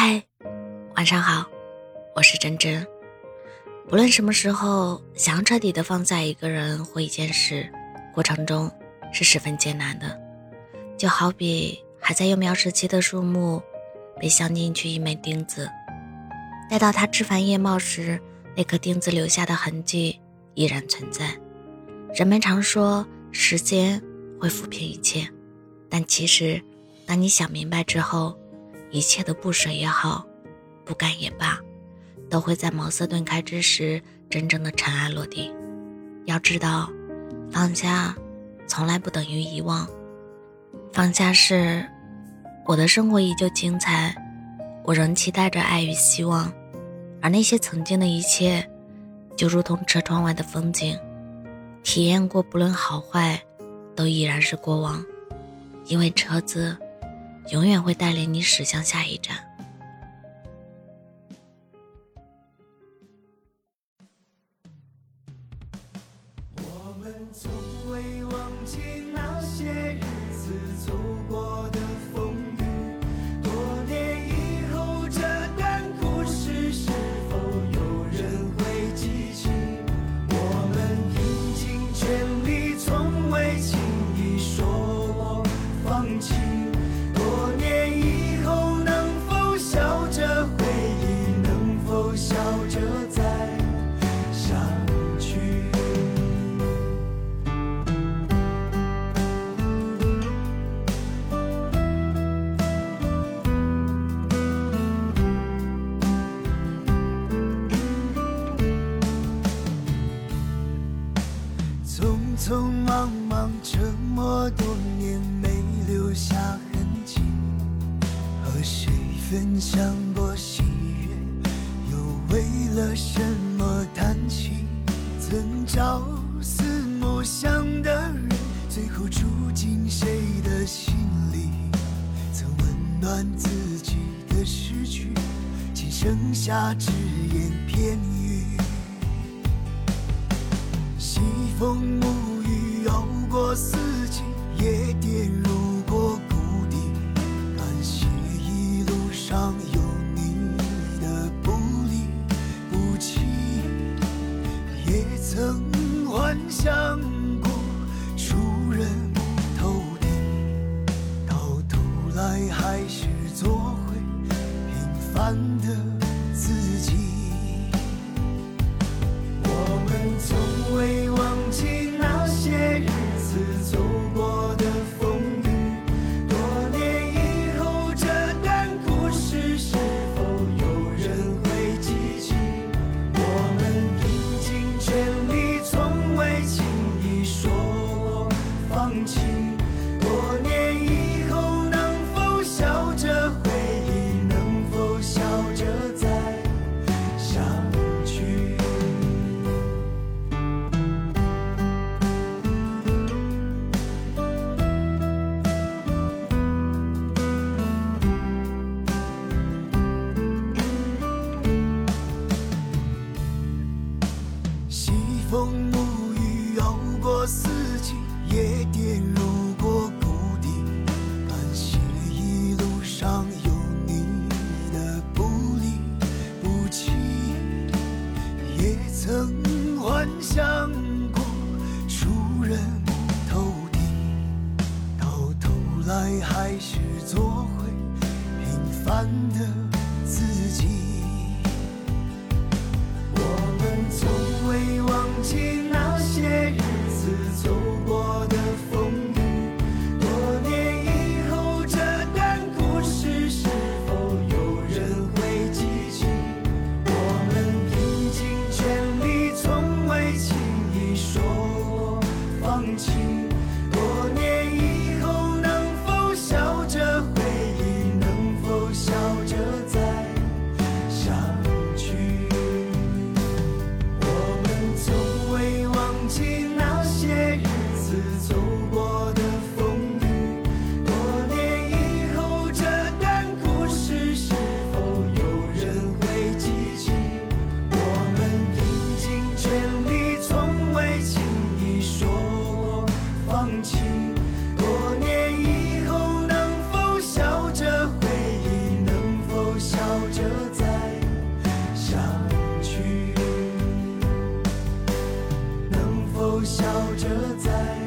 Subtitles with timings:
[0.00, 0.22] 嗨，
[0.94, 1.44] 晚上好，
[2.14, 2.86] 我是真真。
[3.88, 7.68] 不论什么时候，想要彻底的放下一个人或一件事，
[8.14, 8.70] 过程中
[9.12, 10.16] 是十分艰难的。
[10.96, 13.60] 就好比还在幼苗时期的树木，
[14.20, 15.68] 被镶进去一枚钉子，
[16.70, 18.20] 待到它枝繁叶茂时，
[18.56, 20.20] 那颗钉子留下的痕迹
[20.54, 21.36] 依然存在。
[22.14, 24.00] 人们常说时间
[24.40, 25.28] 会抚平一切，
[25.90, 26.62] 但其实，
[27.04, 28.38] 当你想明白之后，
[28.90, 30.26] 一切的不舍也好，
[30.84, 31.58] 不甘也罢，
[32.30, 35.54] 都会在茅塞顿开之时，真正的尘埃落定。
[36.24, 36.90] 要知道，
[37.50, 38.14] 放下
[38.66, 39.88] 从来不等于遗忘，
[40.92, 41.86] 放下是
[42.66, 44.14] 我的生活依旧精彩，
[44.84, 46.52] 我仍期待着爱与希望，
[47.20, 48.66] 而那些曾经的一切，
[49.36, 50.98] 就如同车窗外的风景。
[51.82, 53.40] 体验过，不论好坏，
[53.94, 55.02] 都依然是过往，
[55.86, 56.76] 因为车子
[57.50, 59.36] 永远会带领你驶向下一站。
[66.56, 67.50] 我们从
[67.90, 68.78] 未忘记
[69.14, 70.00] 那些日
[70.32, 70.50] 子
[70.86, 70.92] 走
[71.26, 71.80] 过的
[112.48, 113.78] 匆匆忙忙这
[114.14, 116.34] 么多年没留下
[116.72, 117.20] 痕迹，
[118.42, 118.90] 和谁
[119.28, 121.98] 分享过喜悦，又
[122.30, 122.40] 为
[122.74, 123.20] 了什
[123.58, 124.64] 么叹气？
[125.20, 126.02] 曾朝
[126.40, 126.62] 思
[126.98, 128.26] 暮想的人，
[128.70, 130.94] 最后住进谁的心
[131.30, 131.50] 里？
[132.32, 132.66] 曾温
[132.98, 133.50] 暖自
[133.82, 133.96] 己
[134.30, 135.12] 的失去，
[135.74, 136.90] 仅剩下只
[137.30, 138.17] 言片语。
[188.88, 189.47] 放弃。
[229.08, 230.70] 曾幻想
[231.12, 231.24] 过
[231.88, 232.60] 出人
[233.30, 233.78] 头地，
[235.00, 235.50] 到头
[235.86, 236.76] 来还是
[237.06, 237.64] 做回
[238.44, 239.46] 平凡的
[307.36, 307.77] 在。